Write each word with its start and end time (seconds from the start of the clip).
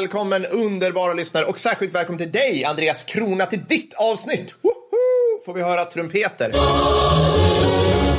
Välkommen 0.00 0.44
underbara 0.46 1.12
lyssnare 1.12 1.44
och 1.44 1.60
särskilt 1.60 1.94
välkommen 1.94 2.18
till 2.18 2.30
dig 2.32 2.64
Andreas 2.64 3.04
Krona 3.04 3.46
till 3.46 3.60
ditt 3.68 3.94
avsnitt. 3.94 4.54
Woho! 4.62 4.74
Får 5.46 5.54
vi 5.54 5.62
höra 5.62 5.84
trumpeter. 5.84 6.52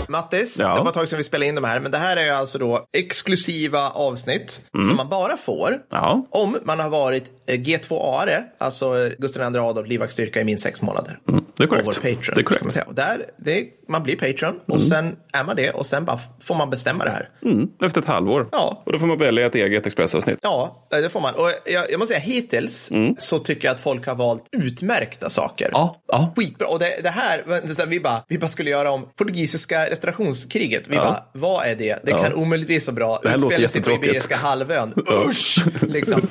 Mattis, 0.10 0.60
Ja. 0.60 0.76
det 0.76 0.82
var 0.82 0.88
ett 0.88 0.94
tag 0.94 1.10
sedan 1.10 1.18
vi 1.18 1.24
spelade 1.24 1.46
in 1.50 1.56
de 1.56 1.64
här, 1.64 1.80
men 1.80 1.92
det 1.92 1.98
här 1.98 2.18
är 2.18 2.24
ju 2.26 2.30
alltså 2.30 2.58
då 2.58 2.86
exklusiva 2.98 3.90
avsnitt 3.90 4.66
som 4.88 4.96
man 4.96 5.10
bara 5.10 5.38
får 5.38 5.68
Mm. 5.68 5.82
Ja. 5.92 6.26
om 6.30 6.58
man 6.64 6.80
har 6.80 6.90
varit 6.90 7.32
eh, 7.46 7.60
G2A-are, 7.60 8.44
alltså 8.58 9.10
Gustav 9.18 9.54
II 9.56 9.60
Adolf 9.60 9.88
livvaktsstyrka 9.88 10.42
i 10.42 10.44
minst 10.44 10.64
sex 10.64 10.82
månader. 10.82 11.20
Mm, 11.30 11.46
det 11.58 11.64
är 11.64 11.68
korrekt. 11.68 11.88
vår 11.88 11.94
Patreon. 11.94 12.36
Det 12.36 12.42
är 12.42 12.44
korrekt. 12.44 12.78
Där, 12.96 13.26
det, 13.38 13.66
man 13.88 14.04
blir 14.04 14.16
Patreon 14.16 14.56
och 14.68 14.70
Mm. 14.76 14.80
sen 14.80 15.16
är 15.34 15.44
man 15.44 15.56
det 15.56 15.72
och 15.72 15.86
sen 15.86 16.06
bara 16.06 16.20
får 16.44 16.56
man 16.56 16.70
bestämma 16.70 17.04
det 17.04 17.10
här. 17.12 17.30
Mm, 17.46 17.68
efter 17.84 18.02
ett 18.02 18.08
halvår. 18.08 18.48
Ja. 18.52 18.84
Och 18.86 18.92
då 18.92 19.00
får 19.00 19.08
man 19.08 19.18
välja 19.20 19.46
ett 19.46 19.56
eget 19.56 19.88
Expressavsnitt. 19.88 20.40
Ja, 20.42 20.88
det 20.90 21.10
får 21.10 21.20
man. 21.22 21.34
Och 21.34 21.52
jag, 21.66 21.92
jag 21.92 22.00
måste 22.00 22.14
säga 22.16 22.26
hittills 22.26 22.92
så 23.18 23.40
tycker 23.40 23.68
jag 23.68 23.76
att 23.76 23.80
folk 23.82 24.06
har 24.08 24.16
valt 24.16 24.44
utmärkta 24.52 25.30
saker. 25.30 25.66
Mm. 25.66 25.74
Ja, 25.78 26.02
ja. 26.08 26.34
Skitbra. 26.38 26.68
Och 26.68 26.80
det, 26.80 27.00
det 27.04 27.10
här, 27.10 27.42
det 27.48 27.80
är 27.80 27.86
vi, 27.86 28.00
bara, 28.00 28.24
vi 28.28 28.38
bara 28.38 28.48
skulle 28.48 28.70
göra 28.70 28.92
om 28.92 29.10
portugisiska 29.16 29.90
restaurationskriget. 29.90 30.88
Vi 30.88 30.96
Ja. 30.96 31.04
bara, 31.04 31.24
vad 31.34 31.66
är 31.68 31.76
det? 31.76 32.00
Det 32.04 32.12
Ja. 32.12 32.24
kan 32.24 32.34
omöjligtvis 32.34 32.88
vara 32.88 32.96
bra. 32.96 33.20
Det 33.24 33.30
här 33.30 33.38
låter 33.38 33.50
sig 33.50 33.58
på 33.58 33.62
jättetråkigt. 33.62 34.06
Iberiska 34.06 34.36
halvön. 34.36 34.94
Usch! 35.30 35.58
liksom. 35.82 36.28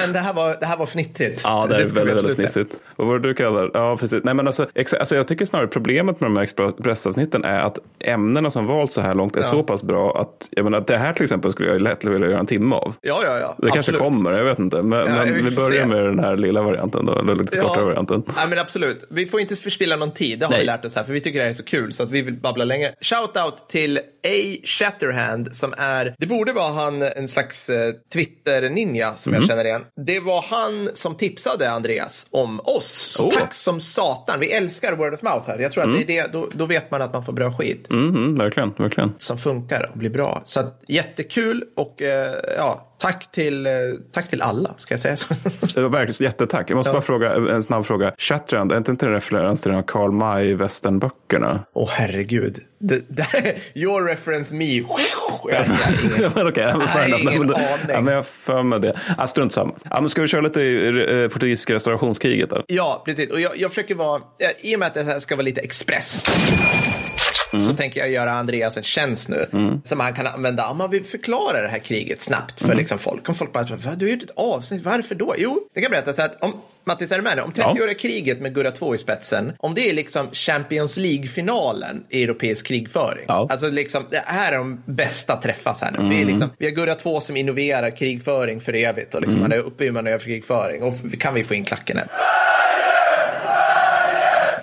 Men 0.00 0.12
det 0.12 0.18
här 0.18 0.32
var, 0.32 0.56
det 0.60 0.66
här 0.66 0.76
var 0.76 0.86
fnittrigt. 0.86 1.40
Ja, 1.44 1.66
det 1.68 1.74
är 1.76 1.78
ska 1.78 1.88
vi 1.88 1.94
väldigt, 1.94 2.16
väldigt 2.24 2.38
snitsigt. 2.38 2.76
Vad 2.96 3.06
var 3.08 3.18
det 3.18 3.28
du 3.28 3.34
kallar 3.34 3.70
Ja, 3.74 3.96
precis. 3.96 4.20
Nej, 4.24 4.34
men 4.34 4.46
alltså, 4.46 4.66
alltså, 4.98 5.16
jag 5.16 5.28
tycker 5.28 5.44
snarare 5.44 5.66
problemet 5.68 6.20
med 6.20 6.30
de 6.30 6.36
här 6.36 6.42
Expressavsnitten 7.00 7.44
är 7.44 7.60
att 7.60 7.78
ämnena 8.04 8.50
som 8.50 8.66
valts 8.66 8.94
så 8.94 9.00
här 9.00 9.14
långt 9.14 9.36
är 9.36 9.42
så 9.42 9.62
pass 9.62 9.82
bra 9.82 10.20
att 10.20 10.48
jag 10.50 10.64
menar, 10.64 10.84
det 10.86 10.98
här 10.98 11.12
till 11.12 11.22
exempel 11.22 11.52
skulle 11.52 11.68
jag 11.68 11.82
lätt 11.82 12.04
vilja 12.04 12.28
göra 12.28 12.38
en 12.40 12.46
timme 12.46 12.74
av. 12.76 12.94
Ja, 13.00 13.20
ja, 13.24 13.38
ja. 13.38 13.54
Det 13.58 13.62
kanske 13.70 13.78
absolut. 13.78 14.00
kommer, 14.00 14.32
jag 14.32 14.44
vet 14.44 14.58
inte. 14.58 14.82
Men, 14.82 14.98
Ja, 14.98 15.04
men 15.06 15.34
vi 15.34 15.42
vi 15.42 15.42
börjar 15.56 15.80
se. 15.80 15.86
med 15.86 16.04
den 16.04 16.18
här 16.18 16.36
lilla 16.36 16.62
varianten 16.62 17.06
då, 17.06 17.18
eller 17.18 17.34
lite 17.34 17.56
kortare 17.56 17.84
varianten. 17.84 18.22
Ja, 18.36 18.46
men 18.48 18.58
absolut. 18.58 19.04
Vi 19.10 19.26
får 19.26 19.40
inte 19.40 19.56
förspilla 19.56 19.96
någon 19.96 20.10
tid, 20.12 20.38
det 20.38 20.46
har 20.46 20.50
Nej. 20.50 20.60
vi 20.60 20.66
lärt 20.66 20.84
oss 20.84 20.96
här, 20.96 21.04
för 21.04 21.12
vi 21.12 21.20
tycker 21.20 21.38
det 21.38 21.44
här 21.44 21.50
är 21.50 21.54
så 21.54 21.64
kul 21.64 21.92
så 21.92 22.02
att 22.02 22.10
vi 22.10 22.22
vill 22.22 22.34
babbla 22.40 22.64
länge. 22.64 22.92
Shout-out 23.00 23.52
till 23.68 23.98
A. 23.98 24.56
Shatterhand 24.64 25.56
som 25.56 25.74
är, 25.78 26.14
det 26.18 26.26
borde 26.26 26.52
vara 26.52 26.72
han, 26.72 27.02
en 27.02 27.28
slags 27.28 27.70
eh, 27.70 27.92
Twitter-ninja 28.14 29.12
som 29.16 29.30
Mm. 29.32 29.42
jag 29.42 29.48
känner 29.48 29.64
igen. 29.64 29.82
Det 30.06 30.20
var 30.20 30.44
han 30.48 30.88
som 30.94 31.14
tipsade 31.14 31.70
Andreas 31.70 32.26
om 32.30 32.60
oss. 32.60 33.08
Så 33.10 33.26
Oh. 33.26 33.30
tack 33.30 33.54
som 33.54 33.80
satan. 33.80 34.40
Vi 34.40 34.52
älskar 34.52 34.96
word 34.96 35.14
of 35.14 35.22
mouth 35.22 35.46
här. 35.46 35.58
Jag 35.58 35.72
tror 35.72 35.84
att 35.84 35.96
det 35.96 36.02
är 36.02 36.22
det, 36.22 36.32
då, 36.32 36.48
då 36.52 36.66
vet 36.66 36.89
man 36.90 37.02
att 37.02 37.12
man 37.12 37.24
får 37.24 37.32
bra 37.32 37.52
skit 37.52 37.90
Mm, 37.90 38.08
mm, 38.08 38.38
verkligen, 38.38 38.72
verkligen. 38.78 39.12
som 39.18 39.38
funkar 39.38 39.90
och 39.92 39.98
blir 39.98 40.10
bra. 40.10 40.42
Så 40.44 40.60
att, 40.60 40.82
jättekul 40.88 41.64
och 41.76 42.02
eh, 42.02 42.34
ja, 42.56 42.86
tack 43.00 43.32
till, 43.32 43.66
eh, 43.66 43.72
tack 44.12 44.28
till 44.28 44.42
alla, 44.42 44.74
ska 44.76 44.92
jag 44.94 45.00
säga 45.00 45.16
så. 45.16 45.34
Det 45.74 45.80
var 45.82 45.88
verkligen 45.88 46.30
jättetack. 46.30 46.70
Jag 46.70 46.76
måste 46.76 46.88
Ja. 46.88 46.92
bara 46.92 47.02
fråga 47.02 47.32
en 47.54 47.62
snabb 47.62 47.86
fråga. 47.86 48.12
Shatterhand, 48.18 48.72
är 48.72 48.76
inte 48.76 48.90
inte 48.90 49.06
en 49.06 49.12
referens 49.12 49.62
till 49.62 49.70
de 49.70 49.74
här 49.76 49.84
Karl 49.86 50.10
May-västernböckerna? 50.12 51.64
Åh 51.74 51.88
herregud. 51.92 52.58
Det, 52.78 53.00
det, 53.08 53.26
your 53.74 54.04
reference 54.04 54.54
me. 54.54 54.64
Jag, 55.50 55.64
jag, 56.22 56.32
fair 56.52 57.08
Nej, 57.08 57.20
enough. 57.20 57.34
ingen 57.36 57.42
aning. 57.54 57.64
Ja, 57.88 58.00
men 58.00 58.06
jag 58.06 58.18
har 58.18 58.22
för 58.22 58.62
mig 58.62 58.80
det. 58.80 58.98
Ah, 59.18 59.26
strunt 59.26 59.52
samma. 59.52 59.72
Men 60.00 60.08
ska 60.10 60.22
vi 60.22 60.28
köra 60.28 60.40
lite 60.40 60.62
eh, 60.62 61.28
portugisiska 61.28 61.74
restaurationskriget 61.74 62.50
då? 62.50 62.62
Ja, 62.66 63.02
precis. 63.04 63.30
Och 63.30 63.40
jag, 63.40 63.52
jag 63.56 63.70
försöker 63.70 63.94
vara, 63.94 64.16
eh, 64.16 64.70
i 64.70 64.74
och 64.76 64.78
med 64.78 64.86
att 64.86 64.94
det 64.94 65.02
här 65.02 65.18
ska 65.18 65.36
vara 65.36 65.44
lite 65.44 65.60
express, 65.60 66.26
så 67.58 67.74
tänker 67.74 68.00
jag 68.00 68.10
göra 68.10 68.32
Andreas 68.32 68.76
en 68.76 68.82
tjänst 68.82 69.28
nu 69.28 69.46
som 69.84 70.00
han 70.00 70.14
kan 70.14 70.26
använda 70.26 70.68
om 70.68 70.78
man 70.78 70.90
vill 70.90 71.04
förklara 71.04 71.62
det 71.62 71.68
här 71.68 71.78
kriget 71.78 72.22
snabbt 72.22 72.60
för 72.60 72.74
liksom 72.74 72.98
folk. 72.98 73.28
Om 73.28 73.34
folk 73.34 73.52
bara, 73.52 73.64
"Va, 73.64 73.94
du 73.96 74.06
har 74.06 74.12
gjort 74.12 74.22
ett 74.22 74.30
avsnitt, 74.36 74.84
varför 74.84 75.14
då? 75.14 75.34
Jo, 75.38 75.60
det 75.74 75.80
kan 75.80 75.90
berätta 75.90 76.12
så 76.12 76.22
att 76.22 76.42
om 76.42 76.60
Mattis, 76.84 77.12
är 77.12 77.16
du 77.16 77.22
med 77.22 77.36
nu? 77.36 77.42
Om 77.42 77.52
30-åriga 77.52 77.94
kriget 77.94 78.40
med 78.40 78.54
Gurra 78.54 78.70
2 78.70 78.94
i 78.94 78.98
spetsen, 78.98 79.52
om 79.58 79.74
det 79.74 79.90
är 79.90 79.94
liksom 79.94 80.30
Champions 80.32 80.96
League-finalen 80.96 82.04
i 82.08 82.22
europeisk 82.24 82.66
krigföring. 82.66 83.24
Ja. 83.28 83.46
Alltså 83.50 83.68
liksom, 83.68 84.04
det 84.10 84.22
här 84.26 84.52
är 84.52 84.56
de 84.56 84.82
bästa 84.86 85.36
träffas 85.36 85.82
här 85.82 85.90
nu. 85.98 86.08
Det 86.08 86.22
är 86.22 86.24
liksom, 86.24 86.50
vi 86.58 86.66
har 86.66 86.72
Gurra 86.72 86.94
2 86.94 87.20
som 87.20 87.36
innoverar 87.36 87.96
krigföring 87.96 88.60
för 88.60 88.74
evigt 88.74 89.14
och 89.14 89.20
liksom, 89.20 89.42
han 89.42 89.52
är 89.52 89.58
uppe 89.58 89.84
i 89.84 89.90
manöverkrigföring. 89.90 90.82
Och 90.82 90.94
kan 91.20 91.34
vi 91.34 91.44
få 91.44 91.54
in 91.54 91.64
klacken 91.64 91.96
här? 91.96 92.06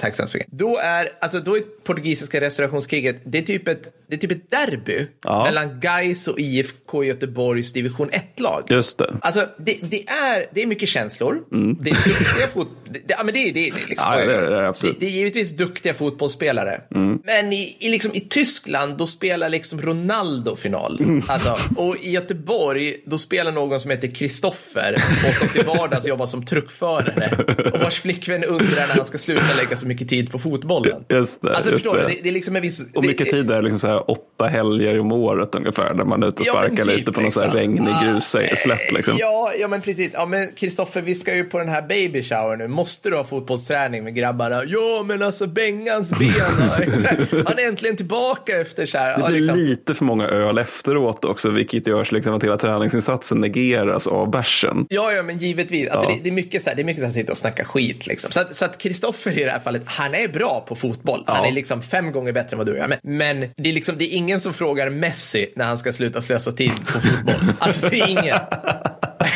Tack 0.02 0.16
så 0.16 0.22
hemskt 0.22 0.34
mycket. 0.35 0.52
Då 0.52 0.78
är, 0.78 1.09
alltså, 1.22 1.40
då 1.40 1.58
är 1.58 1.62
portugisiska 1.84 2.41
restaurationskriget, 2.41 3.22
det 3.25 3.38
är 3.38 3.41
typ 3.41 3.68
ett, 3.68 3.94
det 4.09 4.16
är 4.16 4.19
typ 4.19 4.31
ett 4.31 4.52
derby 4.52 5.08
Ja. 5.24 5.44
mellan 5.44 5.80
Gais 5.80 6.28
och 6.28 6.40
IFK 6.40 7.03
Göteborgs 7.03 7.74
division 7.74 8.09
1-lag. 8.09 8.63
Just 8.69 8.97
det. 8.97 9.16
Alltså, 9.22 9.47
det, 9.59 9.78
det, 9.81 10.09
är, 10.09 10.46
det 10.52 10.62
är 10.62 10.66
mycket 10.68 10.90
känslor. 10.90 11.44
Det 11.81 11.90
är 11.90 11.96
duktiga 11.96 12.47
fot... 12.53 12.68
Det, 12.85 13.00
det, 13.00 13.16
ja, 13.18 13.24
men 13.24 13.34
det, 13.34 13.40
är- 13.50 13.53
det, 13.53 13.68
är- 13.68 13.72
det, 13.74 13.81
är 13.84 13.88
liksom, 13.88 14.08
Ja, 14.12 14.25
det 14.25 14.35
är 14.35 14.50
det, 14.50 14.68
absolut. 14.68 15.00
Det, 15.00 15.06
det 15.06 15.12
är 15.12 15.16
givetvis 15.16 15.52
duktiga 15.58 15.94
fotbollsspelare. 15.94 16.81
Men 17.24 17.53
i, 17.53 17.78
i, 17.79 17.90
liksom, 17.90 18.12
i 18.16 18.19
Tyskland, 18.19 18.97
då 18.97 19.08
spelar 19.08 19.50
liksom 19.50 19.81
Ronaldo 19.81 20.56
final. 20.56 21.22
Alltså, 21.28 21.58
och 21.75 21.96
i 22.02 22.12
Göteborg, 22.12 22.97
då 23.06 23.18
spelar 23.18 23.52
någon 23.52 23.79
som 23.79 23.91
heter 23.91 24.08
Kristoffer 24.16 24.96
och 25.28 25.34
som 25.35 25.47
till 25.47 25.66
vardags 25.66 26.08
jobbar 26.08 26.25
som 26.25 26.46
truckförare. 26.46 27.72
Och 27.74 27.79
vars 27.79 28.00
flickvän 28.02 28.44
undrar 28.44 28.88
när 28.88 28.96
han 28.96 29.06
ska 29.06 29.18
sluta 29.18 29.56
lägga 29.58 29.78
så 29.78 29.88
mycket 29.88 29.97
tid 30.06 30.31
på 30.31 30.40
fotbollen. 30.40 31.03
Just 31.09 31.41
det, 31.41 31.56
Alltså, 31.56 31.72
just 31.72 31.84
förstår 31.84 31.97
du? 31.97 32.02
det. 32.03 32.08
Det, 32.08 32.19
det 32.24 32.30
är 32.30 32.34
liksom 32.34 32.56
en 32.56 32.62
viss... 32.62 32.80
Och 32.96 33.02
det- 33.02 33.08
mycket 33.08 33.25
det- 33.25 33.31
tid 33.31 33.52
är 33.52 33.62
liksom 33.62 33.80
så 33.80 33.88
här 33.88 34.12
åtta 34.12 34.46
helger 34.47 35.00
om 35.00 35.12
året 35.12 35.56
ungefär 35.56 35.94
där 35.94 36.03
man 36.03 36.24
är 36.24 36.28
ute 36.28 36.41
och 36.41 36.47
Ja, 36.47 36.52
sparkar 36.52 36.84
typ, 36.84 36.97
lite 36.97 37.12
på 37.12 37.22
någon 37.22 37.31
så 37.31 37.40
här 37.40 37.47
liksom. 37.47 37.59
regnig 37.59 37.94
grusslätt. 38.13 38.91
Liksom. 38.91 39.13
Ja, 39.18 39.52
ja, 39.59 39.68
men 39.68 39.81
precis. 39.81 40.13
Ja, 40.13 40.25
men 40.25 40.47
Kristoffer, 40.56 41.02
vi 41.02 41.16
ska 41.16 41.35
ju 41.35 41.44
på 41.44 41.59
den 41.59 41.69
här 41.69 41.81
baby 41.81 42.24
shower 42.24 42.56
nu. 42.58 42.68
Måste 42.68 43.09
du 43.09 43.16
ha 43.16 43.24
fotbollsträning 43.24 44.03
med 44.03 44.16
grabbarna? 44.16 44.63
Ja, 44.68 45.03
men 45.08 45.22
alltså 45.22 45.47
Bengans 45.47 46.09
ben. 46.19 46.29
Han 47.46 47.59
är 47.59 47.68
äntligen 47.68 47.96
tillbaka 47.96 48.62
efter 48.62 48.85
så 48.85 48.97
här. 48.97 49.16
Det 49.18 49.22
ja, 49.24 49.28
blir 49.28 49.40
liksom. 49.40 49.58
lite 49.59 49.96
för 49.96 50.06
många 50.06 50.28
öl 50.28 50.58
efteråt 50.58 51.25
också, 51.25 51.50
vilket 51.50 51.88
görs 51.88 52.12
liksom 52.12 52.34
att 52.34 52.44
hela 52.44 52.58
träningsinsatsen 52.58 53.41
negeras 53.41 54.08
av 54.08 54.31
bärsen. 54.31 54.85
Ja, 54.90 55.12
ja, 55.12 55.24
men 55.24 55.38
givetvis. 55.38 55.90
Alltså, 55.90 56.09
Ja. 56.09 56.16
det, 56.16 56.24
det 56.24 56.29
är 56.29 56.34
mycket 56.34 56.64
så 56.64 56.69
här, 56.69 56.75
det 56.75 56.81
är 56.81 56.85
mycket 56.85 57.02
så 57.02 57.06
här, 57.06 57.14
sitta 57.14 57.31
och 57.31 57.38
snacka 57.38 57.66
skit 57.66 58.08
liksom. 58.08 58.31
Att, 58.35 58.56
så 58.56 58.66
att 58.66 58.78
Kristoffer 58.78 59.40
i 59.40 59.44
det 59.44 59.52
här 59.52 59.59
fallet, 59.59 59.76
han 59.85 60.15
är 60.15 60.27
bra 60.27 60.65
på 60.67 60.75
fotboll. 60.75 61.23
Han 61.27 61.43
Ja. 61.43 61.47
är 61.47 61.51
liksom 61.51 61.81
fem 61.81 62.11
gånger 62.11 62.31
bättre 62.31 62.51
än 62.53 62.57
vad 62.57 62.67
du 62.67 62.77
är. 62.77 62.88
Men, 62.88 62.97
men 63.03 63.49
det 63.57 63.69
är 63.69 63.73
liksom, 63.73 63.95
det 63.97 64.05
är 64.13 64.17
ingen 64.17 64.39
som 64.39 64.53
frågar 64.53 64.89
Messi 64.89 65.53
när 65.55 65.65
han 65.65 65.77
ska 65.77 65.93
sluta 65.93 66.21
slösa 66.21 66.51
tid 66.51 66.71
på 66.93 67.01
fotboll. 67.01 67.53
Alltså, 67.59 67.87
det 67.89 67.99
är 67.99 68.07
ingen. 68.09 68.37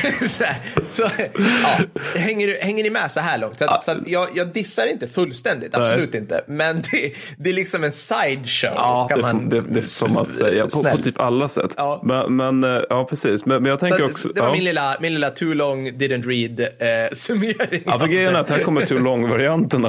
så, 0.27 0.43
här, 0.43 0.55
så 0.87 1.03
ja, 1.63 1.79
hänger, 2.15 2.61
hänger 2.61 2.83
ni 2.83 2.89
med 2.89 3.11
så 3.11 3.19
här 3.19 3.37
långt? 3.37 3.57
Så, 3.57 3.65
att, 3.65 3.83
så 3.83 3.91
att 3.91 4.07
jag, 4.07 4.27
jag 4.35 4.47
dissar 4.47 4.87
inte 4.87 5.07
fullständigt, 5.07 5.75
absolut 5.75 6.15
inte. 6.15 6.43
Men 6.47 6.81
det, 6.91 7.13
det 7.37 7.49
är 7.49 7.53
liksom 7.53 7.83
en 7.83 7.91
sideshow. 7.91 8.73
Ja, 8.75 9.07
kan 9.09 9.17
det, 9.17 9.21
man, 9.21 9.49
det, 9.49 9.61
det 9.61 9.81
får 9.81 10.07
man 10.07 10.25
säga 10.25 10.67
på, 10.67 10.83
på 10.83 10.97
typ 10.97 11.19
alla 11.19 11.49
sätt. 11.49 11.73
Ja. 11.77 12.01
Men, 12.03 12.35
men 12.35 12.63
eh, 12.63 12.81
ja, 12.89 13.05
precis. 13.09 13.45
Men, 13.45 13.63
men 13.63 13.69
jag 13.69 13.79
tänker 13.79 14.03
att 14.03 14.11
också... 14.11 14.29
det 14.29 14.41
var 14.41 14.47
ja. 14.47 14.53
min, 14.53 14.63
lilla, 14.63 14.95
min 14.99 15.13
lilla 15.13 15.29
too 15.29 15.53
long 15.53 15.89
didn't 15.89 16.27
read 16.27 16.59
eh, 16.59 17.09
summering. 17.13 17.83
Ja, 17.85 17.99
för 17.99 18.07
grejen 18.07 18.35
är 18.35 18.39
att 18.39 18.49
här 18.49 18.59
kommer 18.59 18.85
too 18.85 18.99
long-varianten 18.99 19.81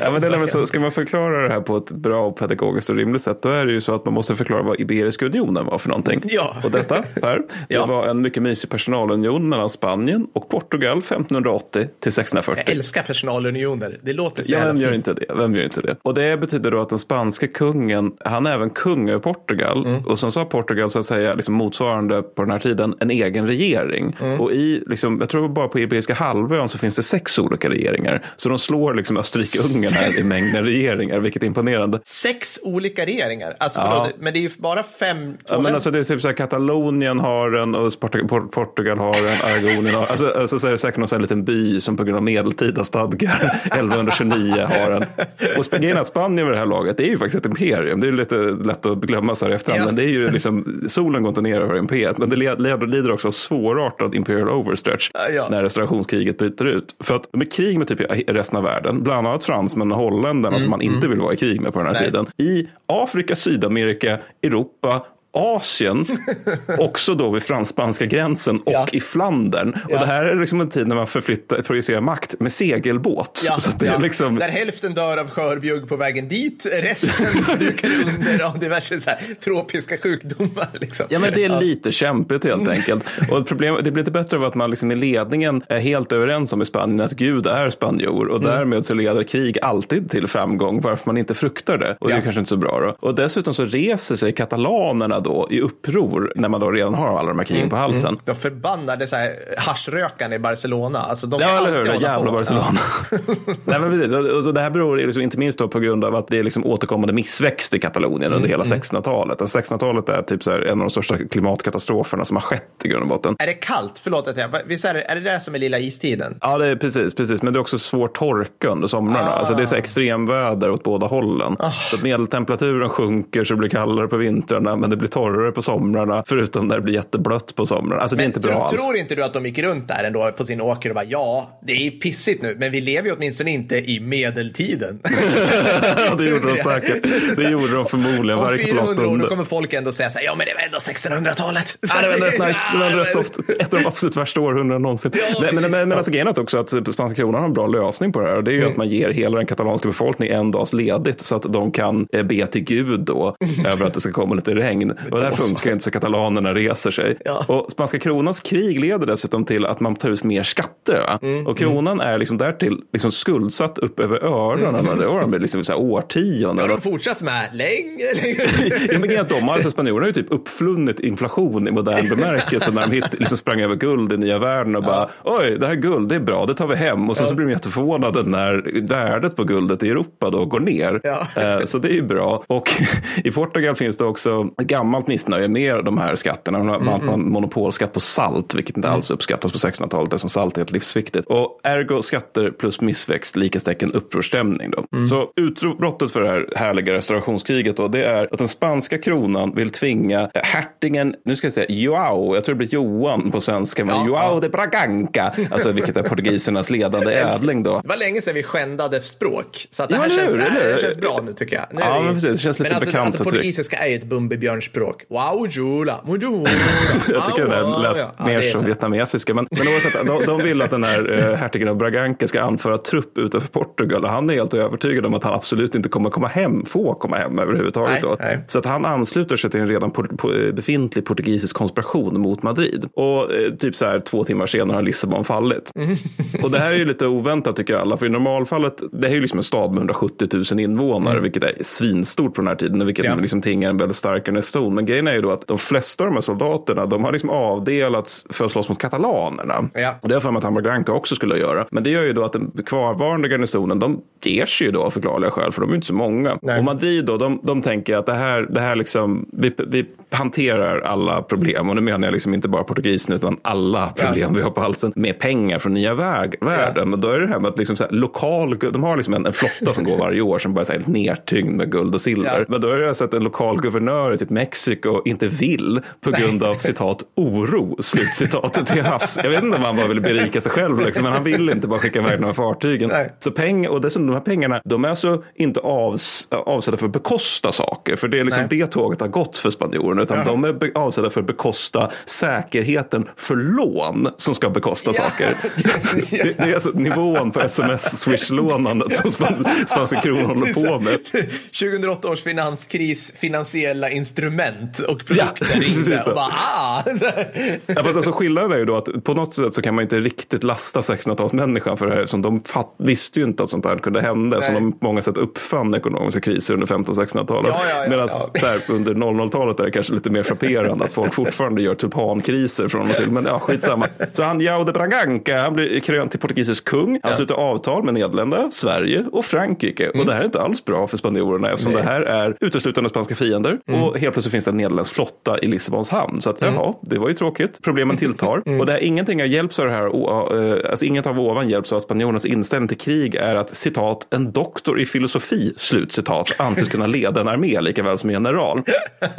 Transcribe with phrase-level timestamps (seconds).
[0.00, 0.66] ja, men det är så.
[0.66, 3.66] Ska man förklara det här på ett bra och pedagogiskt och rimligt sätt, då är
[3.66, 6.22] det ju så att man måste förklara vad Iberiska unionen var för någonting.
[6.24, 6.56] Ja.
[6.64, 8.70] Och detta, här, det var en mycket mysig
[9.08, 12.62] personalunion mellan Spanien och Portugal 1580 till 1640.
[12.66, 13.98] Jag älskar personalunioner.
[14.02, 15.08] Det låter så Ja, jävla vem gör fint.
[15.08, 15.34] inte det?
[15.34, 15.96] Vem gör inte det?
[16.02, 19.86] Och det betyder då att den spanska kungen, han är även kung över Portugal.
[19.86, 20.04] Mm.
[20.06, 23.46] Och som sa Portugal så att säga, liksom motsvarande på den här tiden, en egen
[23.46, 24.16] regering.
[24.20, 24.40] Mm.
[24.40, 28.22] Och i, liksom, jag tror bara på Iberiska halvön så finns det sex olika regeringar.
[28.36, 32.00] Så de slår liksom Österrike-Ungern här i mängden regeringar, vilket är imponerande.
[32.04, 33.56] Sex olika regeringar.
[33.60, 34.06] Alltså, Ja.
[34.18, 35.36] men det är ju bara fem.
[35.48, 37.92] Ja, men alltså det är typ så här, Katalonien har en och
[38.50, 41.80] Portugal, Portugal har en, alltså, alltså så är det säkert någon sån här liten by
[41.80, 45.04] som på grund av medeltida stadgar 1129 har en.
[45.58, 48.00] Och grejen att Spanien vid det här laget, det är ju faktiskt ett imperium.
[48.00, 49.86] Det är lite lätt att glömma så här efterhand, Ja.
[49.86, 53.28] men det är ju liksom, solen går inte ner över imperiet, men det lider också
[53.28, 56.94] av svårartad imperial overstretch Ja, när restaurationskriget bryter ut.
[57.00, 60.60] För att de är krig med typ resten av världen, bland annat fransmän och holländarna
[60.60, 62.04] som man inte vill vara i krig med på den här Nej.
[62.04, 62.26] tiden.
[62.38, 66.06] I Afrika, Sydamerika, Europa Asien,
[66.78, 68.86] också då vid fransk-spanska gränsen och Ja.
[68.92, 69.76] i Flandern.
[69.88, 69.94] Ja.
[69.94, 73.42] Och det här är liksom en tid när man förflyttar, projicerar makt med segelbåt.
[73.46, 77.26] Ja, så det är liksom, Där hälften dör av skörbjugg på vägen dit, resten
[77.58, 80.68] dukar under av diverse så här, tropiska sjukdomar.
[80.72, 81.06] Liksom.
[81.08, 83.04] Ja, men det är lite kämpigt helt enkelt.
[83.30, 86.52] Och problem, det blir lite bättre av att man liksom i ledningen är helt överens
[86.52, 90.80] om i Spanien att Gud är spanjor och därmed så leder krig alltid till framgång
[90.80, 91.96] varför man inte fruktar det.
[92.00, 93.08] Och det är kanske inte så bra då.
[93.08, 97.28] Och dessutom så reser sig katalanerna då i uppror när man då redan har alla
[97.28, 98.18] de här krigen på halsen.
[98.24, 100.98] De förbannade så här, haschrökarna i Barcelona.
[100.98, 101.84] Alltså, de Ja, eller hur?
[101.84, 102.32] Det hålla jävla på.
[102.32, 102.80] Barcelona.
[103.64, 104.12] Nej, men precis.
[104.12, 106.38] Och, och så det här beror liksom inte minst då på grund av att det
[106.38, 109.40] är liksom återkommande missväxt i Katalonien under hela 1600-talet.
[109.40, 112.88] Alltså 1600-talet är typ så här en av de största klimatkatastroferna som har skett i
[112.88, 113.36] grund och botten.
[113.38, 114.00] Är det kallt?
[114.02, 114.48] Förlåt att jag...
[114.66, 116.38] Visst är det, är det det som är lilla istiden?
[116.40, 117.42] Ja, det är precis, precis.
[117.42, 119.30] Men det är också svår torka under somrarna.
[119.30, 121.56] Alltså det är så extremväder åt båda hållen.
[121.90, 125.62] Så att medeltemperaturen sjunker så det blir kallare på vintrarna, men det blir torrare på
[125.62, 128.02] somrarna, förutom när det blir jätteblött på somrarna.
[128.02, 128.84] Alltså det är inte bra tror, alls.
[128.84, 131.58] tror inte du att de gick runt där ändå på sin åker och bara ja,
[131.66, 135.00] det är pissigt nu, men vi lever ju åtminstone inte i medeltiden.
[136.18, 137.02] Det gjorde de säkert.
[137.36, 138.38] Det gjorde de förmodligen.
[138.38, 140.78] Om Varje 400 år kommer folk ändå säga så här, ja men det var ändå
[140.78, 141.78] 1600-talet.
[141.80, 142.60] Ja, det var rätt nice.
[142.72, 143.38] Det var ändå rätt soft.
[143.60, 145.10] Ett av de absolut värsta århundraden någonsin.
[145.14, 147.66] Ja, men, men, men, men alltså grejen är också att spanska kronan har en bra
[147.66, 148.36] lösning på det här.
[148.36, 148.72] Och det är ju Mm.
[148.72, 152.22] att man ger hela den katalanska befolkningen en dags ledigt så att de kan eh,
[152.22, 153.36] be till Gud då
[153.66, 154.92] över att det ska komma lite regn.
[155.10, 157.16] Och det här funkar inte så katalanerna reser sig.
[157.24, 157.44] Ja.
[157.48, 161.18] Och spanska kronans krig leder dessutom till att man tar ut mer skatter.
[161.22, 164.88] Mm, och kronan är liksom därtill liksom skuldsatt upp över öronen.
[164.88, 166.56] Och det har de liksom så här årtionden.
[166.56, 168.34] Det har de fortsatt med länge, länge.
[168.92, 172.92] Ja, men de, alltså spanjorerna har ju typ uppflunnit inflation i modern bemärkelse när de
[172.92, 176.08] hit, liksom sprang över guld i nya världen och bara oj, det här är guld,
[176.08, 177.10] det är bra, det tar vi hem.
[177.10, 181.00] Och sen så blir de jätteförvånade när värdet på guldet i Europa då går ner.
[181.02, 181.26] Ja.
[181.42, 182.44] Eh, Så det är ju bra.
[182.46, 182.70] Och
[183.24, 186.58] i Portugal finns det också ett gammalt missnöje med de här skatterna.
[186.58, 190.56] Man har bland annat monopolskatt på salt, vilket inte alls uppskattas på 1600-talet eftersom salt
[190.56, 191.26] är helt livsviktigt.
[191.26, 194.70] Och ergo skatter plus missväxt likastecken upprorstämning.
[194.70, 195.04] Då.
[195.06, 199.70] Så utbrottet för det här härliga restaurationskriget då, det är att den spanska kronan vill
[199.70, 203.96] tvinga hertigen, nu ska jag säga Joao, jag tror det blir Johan på svenska, men
[203.96, 204.40] Ja, Joao ja.
[204.40, 207.80] de Braganca, alltså vilket är portugisernas ledande ädling då.
[207.80, 209.66] Det var länge sedan vi skändade språk.
[209.70, 210.80] Så att det Ja, här eller känns, hur, det här eller hur?
[210.82, 211.64] känns bra nu tycker jag.
[211.72, 212.30] Nu Ja, men precis.
[212.30, 214.83] Det känns lite men alltså, bekant alltså, portugisiska är ju ett Bumbibjörnspråk.
[215.08, 216.50] Wow, jula, mujula.
[217.12, 218.26] Jag tycker det Wow, lät ja.
[218.26, 219.34] Mer som vietnamesiska.
[219.34, 222.78] Men, men oavsett, de, de vill att den här eh, hertigen av Braganca ska anföra
[222.78, 224.04] trupp utanför Portugal.
[224.04, 227.16] Och han är helt övertygad om att han absolut inte kommer komma hem, få komma
[227.16, 227.92] hem överhuvudtaget.
[227.92, 228.16] Nej, då.
[228.20, 228.44] nej.
[228.46, 232.88] Så att han ansluter sig till en redan por, por, befintlig portugisisk konspiration mot Madrid.
[232.94, 235.70] Och eh, typ så här två timmar senare har Lissabon fallit.
[235.78, 235.96] Mm.
[236.42, 237.96] Och det här är ju lite oväntat tycker alla.
[237.96, 241.44] För i normalfallet, det här är ju liksom en stad med 170 000 invånare, vilket
[241.44, 242.86] är svinstort på den här tiden.
[242.86, 243.18] Vilket Mm.
[243.18, 243.22] Ja.
[243.22, 244.28] liksom tingar en väldigt stark
[244.64, 244.74] garnison.
[244.74, 247.30] Men grejen är ju då att de flesta av de här soldaterna, de har liksom
[247.30, 249.54] avdelats för att slåss mot katalanerna.
[249.74, 249.94] Ja.
[250.00, 251.66] Och det har för mig att Hammargranka också skulle göra.
[251.70, 254.90] Men det gör ju då att den kvarvarande garnisonen, de ger sig ju då av
[254.90, 256.38] förklarliga skäl, för de är ju inte så många.
[256.42, 256.58] Nej.
[256.58, 260.80] Och Madrid då, de, de tänker att det här, det här liksom, vi, vi hanterar
[260.80, 261.68] alla problem.
[261.68, 264.92] Och nu menar jag liksom inte bara portugisen, utan alla problem vi har på halsen
[264.96, 266.90] med pengar från nya väg, världen.
[266.90, 269.14] Men då är det det här med att liksom så här, lokal, de har liksom
[269.14, 272.00] en, en flotta som går varje år som bara är helt nertyngd med guld och
[272.00, 272.38] silver.
[272.38, 272.44] Ja.
[272.48, 274.53] Men då är det så att en lokal guvernör i typ Mexiko
[275.04, 279.18] inte vill på grund av citat oro, slutcitat till havs.
[279.22, 281.68] Jag vet inte om han bara vill berika sig själv, liksom, men han vill inte
[281.68, 282.88] bara skicka iväg de här fartygen.
[282.90, 283.12] Nej.
[283.20, 286.92] Så pengar, och dessutom de här pengarna, de är alltså inte avs, avsedda för att
[286.92, 287.96] bekosta saker.
[287.96, 288.58] För det är liksom Nej.
[288.60, 290.02] det tåget har gått för spanjorerna.
[290.02, 290.24] Utan Ja.
[290.24, 295.02] de är be- avsedda för att bekosta säkerheten för lån som ska bekosta Ja.
[295.02, 295.36] saker.
[296.10, 300.98] Det, det är alltså nivån på sms-swish-lånandet som span, spanska kronan håller på med.
[301.60, 304.43] 2008 års finanskris, finansiella instrument
[304.88, 305.46] och produkter
[305.90, 306.10] Ja, så.
[306.10, 306.82] och bara ah!
[307.66, 310.00] Ja, fast alltså skillnaden är ju då att på något sätt så kan man inte
[310.00, 312.06] riktigt lasta 1600-talsmänniskan för det här.
[312.06, 314.42] Som de fatt, visste ju inte att sånt här kunde hända.
[314.42, 317.50] Som de på många sätt uppfann ekonomiska kriser under 15 och 1600-talet.
[317.54, 318.08] Ja, ja, ja, Medan
[318.70, 322.96] under 00-talet är det kanske lite mer frapperande att folk fortfarande gör tulpankriser från och
[322.96, 323.10] till.
[323.10, 323.86] Men ja, skitsamma.
[324.12, 327.00] Så han Jao de Braganca, han blir krönt till portugisisk kung.
[327.02, 329.88] Han slutar avtal med Nederländerna, Sverige och Frankrike.
[329.88, 331.84] Och det här är inte alls bra för spanjorerna eftersom Mm.
[331.86, 332.00] Nej.
[332.00, 333.58] det här är uteslutande spanska fiender.
[333.66, 336.20] Och helt plötsligt finns det en nederländsk flotta i Lissabons hamn.
[336.20, 336.54] Så att Mm.
[336.54, 337.58] jaha, det var ju tråkigt.
[337.62, 338.60] Problemen tilltar.
[338.60, 339.86] Och det här, ingenting har hjälps av det här.
[339.86, 344.06] eh, Alltså inget av ovan hjälps av att spanjorernas inställning till krig är att citat,
[344.14, 348.14] en doktor i filosofi, slut citat, anses kunna leda en armé lika väl som en
[348.14, 348.62] general.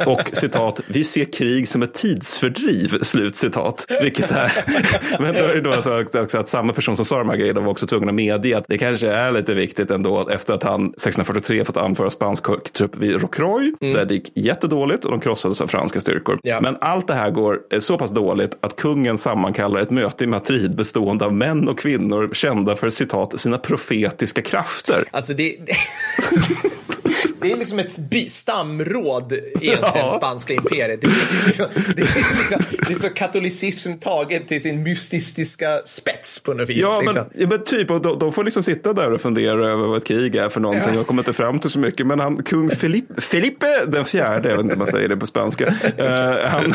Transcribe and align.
Och 0.06 0.30
citat, 0.32 0.80
vi 0.86 1.04
ser 1.04 1.32
krig 1.32 1.68
som 1.68 1.82
ett 1.82 1.94
tidsfördriv, 1.94 2.98
slut 3.02 3.36
citat. 3.36 3.86
Vilket 4.02 4.30
är, 4.30 4.52
men 5.22 5.34
då 5.34 5.40
är 5.40 5.54
det 5.54 5.60
då 5.60 5.72
alltså 5.72 6.04
också 6.22 6.38
att 6.38 6.48
samma 6.48 6.72
person 6.72 6.96
som 6.96 7.04
sa 7.04 7.18
de 7.18 7.28
här 7.28 7.36
grejerna 7.36 7.60
var 7.60 7.70
också 7.70 7.86
tvungen 7.86 8.08
att 8.08 8.14
medge 8.14 8.56
att 8.58 8.64
det 8.68 8.78
kanske 8.78 9.08
är 9.10 9.32
lite 9.32 9.54
viktigt 9.54 9.90
ändå 9.90 10.28
efter 10.28 10.54
att 10.54 10.62
han 10.62 10.80
1643 10.86 11.64
fått 11.64 11.76
anföra 11.76 12.10
spansk 12.10 12.44
trupp 12.72 12.96
vid 12.96 13.20
Rocroi, 13.22 13.72
där 13.80 14.04
det 14.04 14.14
gick 14.14 14.32
jättedåligt 14.34 15.04
och 15.06 15.12
de 15.12 15.20
krossades 15.20 15.60
av 15.60 15.66
franska 15.66 16.00
styrkor. 16.00 16.38
Ja. 16.42 16.60
Men 16.60 16.76
allt 16.80 17.06
det 17.06 17.14
här 17.14 17.30
går 17.30 17.60
eh, 17.70 17.78
så 17.78 17.98
pass 17.98 18.10
dåligt 18.10 18.56
att 18.60 18.76
kungen 18.76 19.18
sammankallar 19.18 19.80
ett 19.80 19.90
möte 19.90 20.24
i 20.24 20.26
Madrid 20.26 20.76
bestående 20.76 21.24
av 21.24 21.34
män 21.34 21.68
och 21.68 21.78
kvinnor 21.78 22.30
kända 22.32 22.76
för 22.76 22.90
citat 22.90 23.40
sina 23.40 23.58
profetiska 23.58 24.42
krafter. 24.42 25.04
Alltså 25.10 25.34
det... 25.34 25.56
Det 27.40 27.52
är 27.52 27.56
liksom 27.56 27.78
ett 27.78 27.98
by- 27.98 28.28
stamråd 28.28 29.32
egentligen, 29.32 29.80
Ja. 29.94 30.10
spanska 30.16 30.52
imperiet. 30.52 31.00
Det 31.00 31.06
är, 31.06 31.46
liksom, 31.46 31.66
det, 31.96 32.02
är 32.02 32.04
liksom, 32.04 32.60
det 32.86 32.92
är 32.92 32.98
så 32.98 33.08
katolicism 33.08 33.92
taget 33.92 34.48
till 34.48 34.62
sin 34.62 34.82
mystiska 34.82 35.80
spets 35.84 36.38
på 36.38 36.54
något 36.54 36.68
vis. 36.68 36.76
Ja, 36.82 37.00
liksom. 37.00 37.24
men, 37.32 37.40
ja, 37.42 37.46
men 37.48 37.64
typ, 37.64 37.90
och 37.90 38.00
de, 38.02 38.18
de 38.18 38.32
får 38.32 38.44
liksom 38.44 38.62
sitta 38.62 38.92
där 38.92 39.12
och 39.12 39.20
fundera 39.20 39.68
över 39.70 39.86
vad 39.86 39.96
ett 39.96 40.04
krig 40.06 40.36
är 40.36 40.48
för 40.48 40.60
någonting. 40.60 40.88
Ja. 40.88 40.94
Jag 40.94 41.06
kommer 41.06 41.22
inte 41.22 41.32
fram 41.32 41.58
till 41.58 41.70
så 41.70 41.78
mycket. 41.78 42.06
Men 42.06 42.20
han, 42.20 42.42
kung 42.42 42.70
Felipe, 42.70 43.20
Felipe 43.20 43.66
den 43.86 44.04
fjärde, 44.04 44.48
jag 44.48 44.56
vet 44.56 44.62
inte 44.62 44.74
om 44.74 44.78
man 44.78 44.86
säger 44.88 45.08
det 45.08 45.16
på 45.16 45.26
spanska. 45.26 45.66
eh, 45.96 46.48
han, 46.48 46.74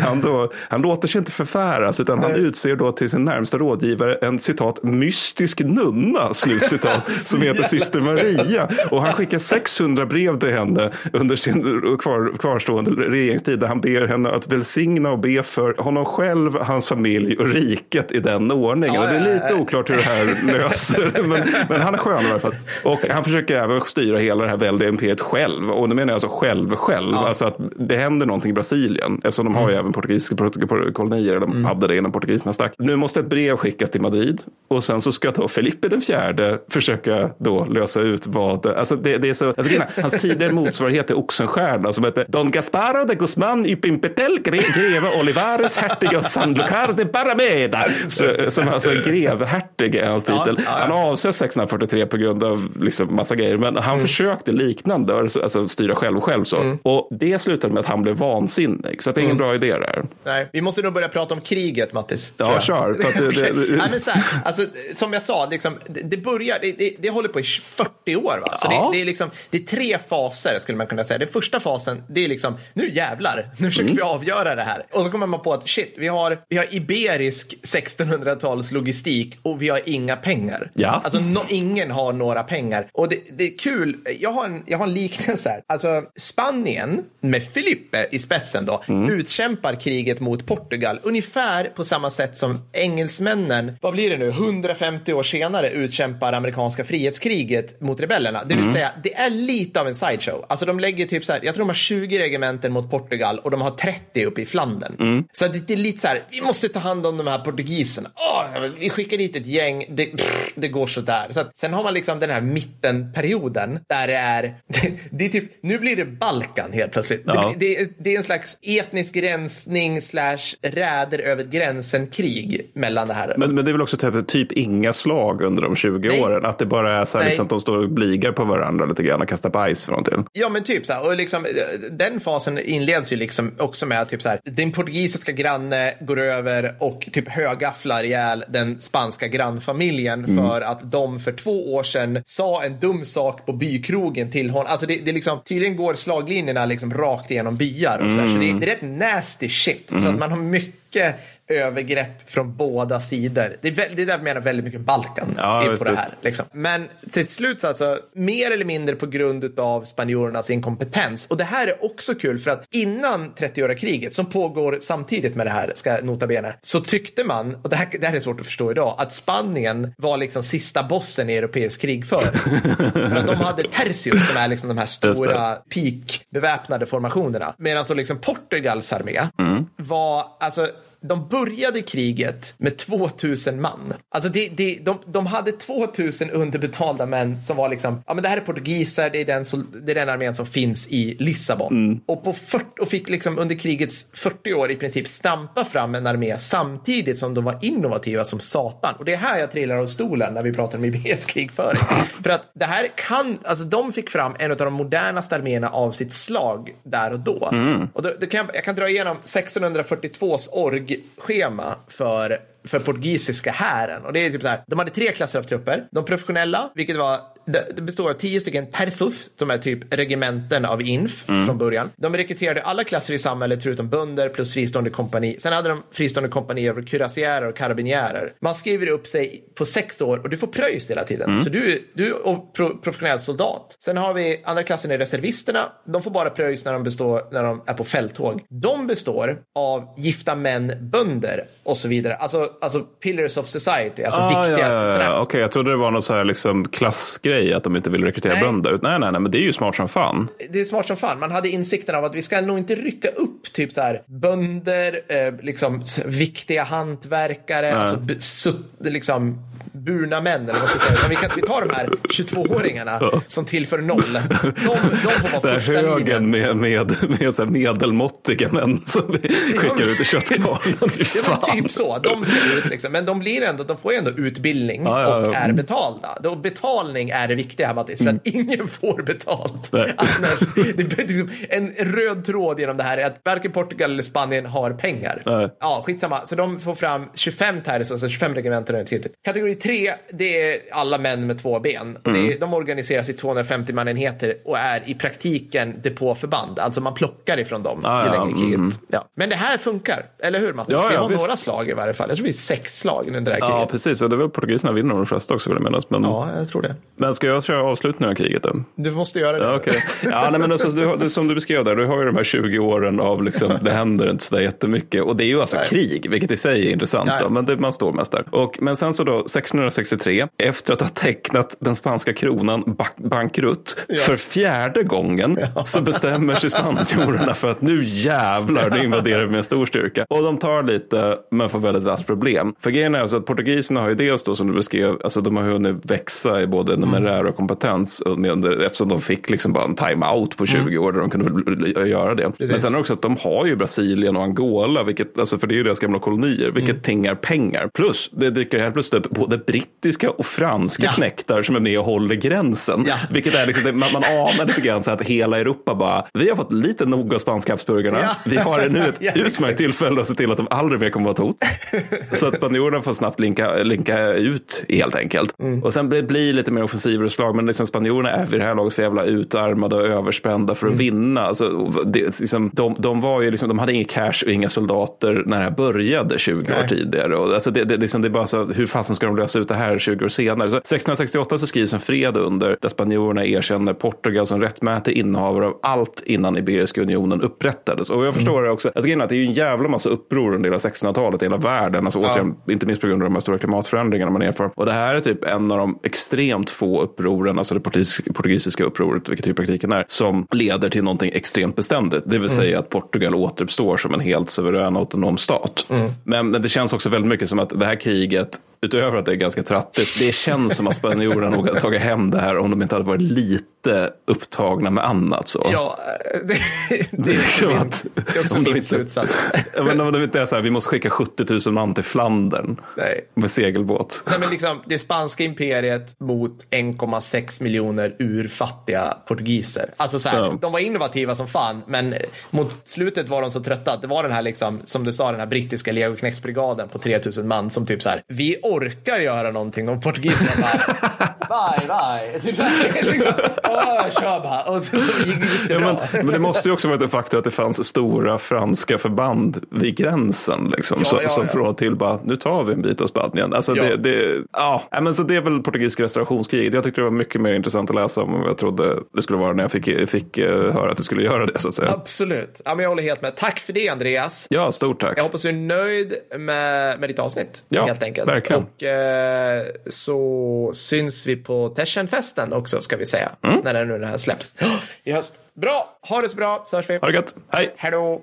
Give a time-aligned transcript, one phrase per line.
[0.00, 4.14] han, då, han låter sig inte förfäras utan han utser då till sin närmsta rådgivare
[4.14, 8.68] en citat mystisk nunna, slutcitat, som heter syster Maria.
[8.90, 11.62] Och han skickar 600 brev till henne under sin
[11.98, 16.88] kvar, kvarstående regeringstid där han ber henne att välsigna och be för honom själv, hans
[16.88, 18.94] familj och riket i den ordningen.
[18.94, 19.62] Ja, och det är ja, lite ja.
[19.62, 22.54] oklart hur det här löser men, men han är skön i alla fall.
[22.84, 25.70] Och han försöker även styra hela det här väldiga imperiet själv.
[25.70, 27.14] Och nu menar jag alltså själv själv.
[27.14, 29.20] Alltså att det händer någonting i Brasilien.
[29.24, 31.40] Eftersom de har ju även portugisiska portug- kolonier.
[31.40, 32.74] De hade det innan portugiserna stack.
[32.78, 34.42] Nu måste ett brev skickas till Madrid.
[34.68, 38.66] Och sen så ska då Felipe den fjärde försöka då lösa ut vad.
[38.66, 39.48] Alltså det, det är så.
[39.48, 44.56] Alltså, hans tidigare motsvarighet är Oxenstierna som heter Don Gasparo de Guzman y Pimpetel gre,
[44.56, 47.84] greve Olivares hertig av Sanlúcar de Barrameda.
[48.08, 50.60] Så, som alltså grevhertig är hans titel.
[50.66, 53.56] Han avsös 1643 på grund av liksom massa grejer.
[53.58, 54.06] Men han Mm.
[54.08, 56.76] försökte liknande, alltså styra själv själv så.
[56.82, 59.02] Och det slutade med att han blev vansinnig.
[59.02, 60.04] Så det är ingen bra idé där.
[60.24, 62.32] Nej, vi måste nog börja prata om kriget, Mattis.
[62.36, 62.96] Ja, kör.
[63.78, 64.62] Nej, men så här, alltså,
[64.94, 68.38] som jag sa, liksom, det, det börjar, det, det, det håller på i 40 år.
[68.46, 68.56] Va?
[68.56, 68.90] Så Ja.
[68.92, 71.18] det, är liksom, det är tre faser skulle man kunna säga.
[71.18, 73.96] Den första fasen, det är liksom, nu jävlar, nu försöker Mm.
[73.96, 74.86] vi avgöra det här.
[74.92, 79.62] Och så kommer man på att shit, vi har, vi har iberisk 1600-tals logistik och
[79.62, 80.70] vi har inga pengar.
[80.74, 81.00] Ja.
[81.04, 82.88] Alltså no, ingen har några pengar.
[82.92, 85.62] Och det, det är kul, jag har, en, jag har en liknelse här.
[85.66, 92.36] Alltså Spanien med Felipe i spetsen då utkämpar kriget mot Portugal ungefär på samma sätt
[92.36, 98.44] som engelsmännen, vad blir det nu, 150 år senare utkämpar amerikanska frihetskriget mot rebellerna.
[98.44, 100.44] Det vill säga, det är lite av en sideshow.
[100.48, 103.50] Alltså de lägger typ så här, jag tror de har 20 regementen mot Portugal och
[103.50, 105.24] de har 30 uppe i Flandern.
[105.32, 108.10] Så det, är lite så här, vi måste ta hand om de här portugiserna.
[108.14, 111.26] Åh, vi skickar dit ett gäng, det, pff, det går så där.
[111.30, 115.28] Så att, sen har man liksom den här mittenperioden där det är, det, det är
[115.28, 117.22] typ, nu blir det Balkan helt plötsligt.
[117.26, 117.54] Ja.
[117.56, 123.34] Det, det, är en slags etnisk rensning slash räder över gränsen-krig mellan det här.
[123.36, 126.22] men, men det är väl också typ, typ inga slag under de 20 Nej.
[126.22, 126.46] åren.
[126.46, 129.02] Att det bara är så här, liksom, att de står och bligar på varandra lite
[129.02, 130.24] grann och kastar bajs för någonting.
[130.32, 131.06] Ja, men typ så här.
[131.06, 131.50] Och liksom, eh,
[131.90, 136.18] den fasen inleds ju liksom också med att typ så här, din portugisiska granne går
[136.18, 142.22] över och typ högafflar ihjäl den spanska grannfamiljen för att de för två år sedan
[142.26, 144.66] sa en dum sak på bykrogen till honom.
[144.70, 148.28] Alltså det, det liksom, tydligen går slaglinjerna liksom rakt igenom byar och så, där.
[148.28, 149.92] så det, det är rätt nasty shit.
[149.96, 151.14] Så att man har mycket
[151.48, 153.56] övergrepp från båda sidor.
[153.60, 156.08] Det är, väl, det är där jag menar väldigt mycket Balkan Ja, på det här.
[156.20, 156.46] Liksom.
[156.52, 161.26] Men till slut så alltså, mer eller mindre på grund av spanjorernas inkompetens.
[161.26, 165.46] Och det här är också kul för att innan 30-åriga kriget som pågår samtidigt med
[165.46, 168.40] det här, ska nota bene, så tyckte man, och det här, det här är svårt
[168.40, 172.32] att förstå idag, att Spanien var liksom sista bossen i europeisk krigföring.
[172.92, 177.54] för att de hade Tercius som är liksom de här stora peak-beväpnade formationerna.
[177.58, 179.20] Medan så liksom Portugals armé
[179.76, 180.68] var, alltså
[181.00, 183.94] de började kriget med 2000 man.
[184.14, 188.28] Alltså det, det, de, de hade 2000 underbetalda män som var liksom, ja men det
[188.28, 192.00] här är portugiser, det är den, sol- det är den armén som finns i Lissabon.
[192.06, 196.06] Och, på 40, och fick liksom under krigets 40 år i princip stampa fram en
[196.06, 198.94] armé samtidigt som de var innovativa som satan.
[198.98, 201.80] Och det är här jag trillar av stolen när vi pratar om IBs krigföring.
[202.22, 205.92] För att det här kan, alltså de fick fram en av de modernaste arméerna av
[205.92, 207.50] sitt slag där och då.
[207.92, 210.48] Och då, då kan jag, jag kan dra igenom 1642s
[210.88, 214.04] org-schema för för portugisiska hären.
[214.04, 215.88] Och det är typ så här, de hade tre klasser av trupper.
[215.90, 217.20] De professionella, vilket var,
[217.52, 221.90] det, består av tio stycken terthus, som är typ regementen av inf från början.
[221.96, 225.36] De rekryterade alla klasser i samhället förutom bönder plus fristående kompani.
[225.40, 228.32] Sen hade de fristående kompani över cuirassiärer och karabinjärer.
[228.40, 231.38] Man skriver upp sig på sex år och du får pröjs hela tiden.
[231.40, 233.76] Så du, du är pro, professionell soldat.
[233.84, 235.72] Sen har vi andra klassen är reservisterna.
[235.86, 238.42] De får bara pröjs när de, består, när de är på fälttåg.
[238.48, 242.14] De består av gifta män, bönder och så vidare.
[242.14, 244.72] Alltså, alltså pillars of society, alltså Ah, viktiga.
[244.72, 245.20] ja, ja, ja.
[245.20, 248.32] Okej, jag trodde det var någon så här liksom klassgrej att de inte vill rekrytera
[248.32, 248.42] Nej.
[248.42, 248.78] bönder.
[248.82, 250.28] Nej, nej, nej, men det är ju smart som fan.
[250.50, 251.18] det är smart som fan.
[251.18, 255.00] Man hade insikten av att vi ska nog inte rycka upp typ så här bönder,
[255.08, 259.38] eh, liksom viktiga hantverkare, alltså liksom
[259.84, 260.94] burna män, eller vad ska jag säga.
[260.94, 264.12] Utan vi, kan, vi tar de här 22-åringarna som tillför noll.
[264.12, 266.30] De, de får vara första högen linjen.
[266.30, 270.76] med, med, med så medelmåttiga män som vi skickar ut i köttkvarnen.
[271.14, 271.98] Ja, men typ så.
[271.98, 272.92] De ska ut liksom.
[272.92, 275.38] Men de, blir ändå, de får ju ändå utbildning Ja, ja, och ja.
[275.38, 276.18] är betalda.
[276.22, 279.72] Då betalning är det viktiga här Mattis, för att ingen får betalt.
[279.72, 279.94] Nej.
[279.96, 284.02] Annars, det är liksom en röd tråd genom det här är att varken Portugal eller
[284.02, 285.22] Spanien har pengar.
[285.26, 285.56] Nej.
[285.60, 286.26] Ja, skitsamma.
[286.26, 288.86] Så de får fram 25 terres, alltså 25 regementen.
[289.24, 289.67] Kategori 3,
[290.12, 291.98] det är alla män med två ben.
[292.04, 292.28] Mm.
[292.30, 296.58] Är, de organiseras i 250 manenheter och är i praktiken depåförband.
[296.58, 298.78] Alltså man plockar ifrån dem Ah, ju ja, längre kriget.
[298.88, 299.04] Ja.
[299.14, 300.72] Men det här funkar, eller hur Mattis?
[300.72, 301.24] Ja, vi ja, har visst.
[301.24, 302.08] några slag i varje fall.
[302.08, 303.70] Jag tror vi är sex slag under det här Ja, kriget.
[303.70, 304.02] precis.
[304.02, 305.90] Och det är väl portugiserna vinner de flesta också vill jag minnas.
[305.90, 306.74] Men, Ja, jag tror det.
[306.96, 308.62] men ska jag köra avslutningen av kriget då?
[308.74, 309.44] Du måste göra det.
[309.44, 309.74] Ja, okej.
[310.02, 312.24] ja nej, men alltså, du, du, som du beskrev där, du har ju de här
[312.24, 315.02] 20 åren av liksom, det händer inte så där jättemycket.
[315.02, 317.06] Och det är ju alltså krig, vilket i sig är intressant.
[317.06, 317.18] Nej.
[317.22, 318.24] Då, men det, man står mest där.
[318.30, 319.24] Och, men sen så då
[319.66, 326.34] 1663, efter att ha tecknat den spanska kronan bank, bankrutt för fjärde gången, så bestämmer
[326.34, 330.06] sig spanjorerna för att nu jävlar, nu invaderar vi med stor styrka.
[330.08, 332.54] Och de tar lite, men får väldigt raskt problem.
[332.60, 335.36] För grejen är alltså att portugiserna har ju dels då som du beskrev, alltså de
[335.36, 338.02] har hunnit växa i både numerär och kompetens
[338.64, 342.32] eftersom de fick liksom bara en time-out på 20 år där de kunde göra det.
[342.38, 345.56] Men sen också att de har ju Brasilien och Angola, vilket, alltså för det är
[345.56, 347.68] ju deras gamla kolonier, vilket tingar pengar.
[347.74, 350.92] Plus, det dyker helt plötsligt upp både brittiska och franska Ja.
[350.92, 352.84] knektar som är med och håller gränsen.
[352.88, 352.94] Ja.
[353.10, 356.36] Vilket är liksom, man, man anar lite grann så att hela Europa bara, vi har
[356.36, 357.98] fått lite nog av spanska Habsburgarna.
[358.02, 358.10] Ja.
[358.24, 361.10] Vi har nu ett Ja, utmärkt tillfälle att se till att de aldrig mer kommer
[361.10, 361.36] att vara ett
[362.10, 362.18] hot.
[362.18, 365.34] Så att spanjorerna får snabbt linka, linka ut helt enkelt.
[365.40, 365.62] Mm.
[365.62, 368.44] Och sen blir det lite mer offensiver och slag, men liksom spanjorerna är vid det
[368.46, 370.78] här laget för jävla utarmade och överspända för att Mm.
[370.78, 371.20] vinna.
[371.20, 371.48] Alltså,
[371.86, 375.36] det, liksom, de, de, var ju liksom, de hade inget cash och inga soldater när
[375.38, 376.68] det här började 20 år Nej.
[376.68, 377.16] tidigare.
[377.16, 379.48] Och, alltså, det, det, liksom, det är bara så, hur fasen ska de lösa ut
[379.48, 380.50] det här 20 år senare?
[380.50, 385.58] Så 1668 så skrivs en fred under där spanjorerna erkänner Portugal som rättmätig innehavare av
[385.62, 387.90] allt innan Iberiska unionen upprättades.
[387.90, 388.68] Och jag förstår det också.
[388.68, 391.24] Alltså, grejen är att det är ju en jävla massa uppror under hela 1600-talet i
[391.24, 391.84] hela världen.
[391.84, 394.50] Alltså, återigen, inte minst på grund av de här stora klimatförändringarna man erfar.
[394.54, 398.64] Och det här är typ en av de extremt få upproren, alltså det portugis- portugisiska
[398.64, 402.02] upproret, vilket ju i praktiken är, som leder till någonting extremt beständigt.
[402.06, 405.66] Det vill säga att Portugal återuppstår som en helt suverän autonom stat.
[406.04, 409.12] Men, men det känns också väldigt mycket som att det här kriget Utöver att det
[409.12, 412.50] är ganska trattigt, det känns som att spanjorerna nog hade tagit hem det här om
[412.50, 415.28] de inte hade varit lite upptagna med annat.
[415.28, 415.46] Så.
[415.52, 415.78] Ja,
[416.24, 416.38] det,
[416.90, 419.16] det, är liksom min, att- det är också de min slutsats.
[419.64, 422.60] Men om det inte är så här, vi måste skicka 70 000 man till Flandern
[422.76, 423.08] Nej.
[423.14, 424.02] med segelbåt.
[424.06, 429.70] Nej, men liksom, det spanska imperiet mot 1,6 miljoner urfattiga portugiser.
[429.76, 430.38] Alltså så här, Ja.
[430.40, 431.94] de var innovativa som fan, men
[432.30, 433.72] mot slutet var de så trötta.
[433.72, 437.28] att Det var den här, liksom, som du sa, den här brittiska legoknektsbrigaden på 3000
[437.28, 439.68] man som typ så här, vi orkar göra någonting.
[439.68, 440.30] Och portugiserna
[441.28, 441.66] bara, bye,
[442.10, 442.20] bye.
[442.20, 443.12] Typ så här, liksom,
[443.44, 444.42] "Åh, kör bara.
[444.42, 445.78] Och så, så gick, gick det Ja, bra.
[445.92, 449.44] men, men det måste ju också varit ett faktum att det fanns stora franska förband
[449.50, 450.52] vid gränsen.
[450.56, 451.32] Liksom, Ja, så, ja, som ja.
[451.32, 453.34] från till bara, nu tar vi en bit av Spanien.
[453.34, 453.62] Alltså, Ja.
[453.62, 456.54] det, det, ja, men så det är väl portugisiska restaurationskriget.
[456.54, 459.18] Jag tyckte det var mycket mer intressant att läsa om vad jag trodde det skulle
[459.18, 461.38] vara när jag fick, fick eh, höra att det skulle göra det.
[461.38, 461.70] Så att säga.
[461.72, 462.40] Absolut.
[462.44, 463.16] Ja, men jag håller helt med.
[463.16, 464.26] Tack för det, Andreas.
[464.30, 464.98] Ja, stort tack.
[464.98, 467.44] Jag hoppas du är nöjd med, med ditt avsnitt.
[467.48, 468.08] Ja, helt enkelt.
[468.08, 468.37] verkligen.
[468.38, 473.12] Och eh, så syns vi på Teschenfesten också, ska vi säga.
[473.24, 473.40] Mm.
[473.44, 474.34] När den nu den här släpps
[474.84, 475.14] i höst.
[475.34, 476.76] Bra, ha det så bra, så hörs vi.
[476.76, 477.14] Ha det gött.
[477.32, 477.54] Hej!
[477.56, 478.02] Hej då!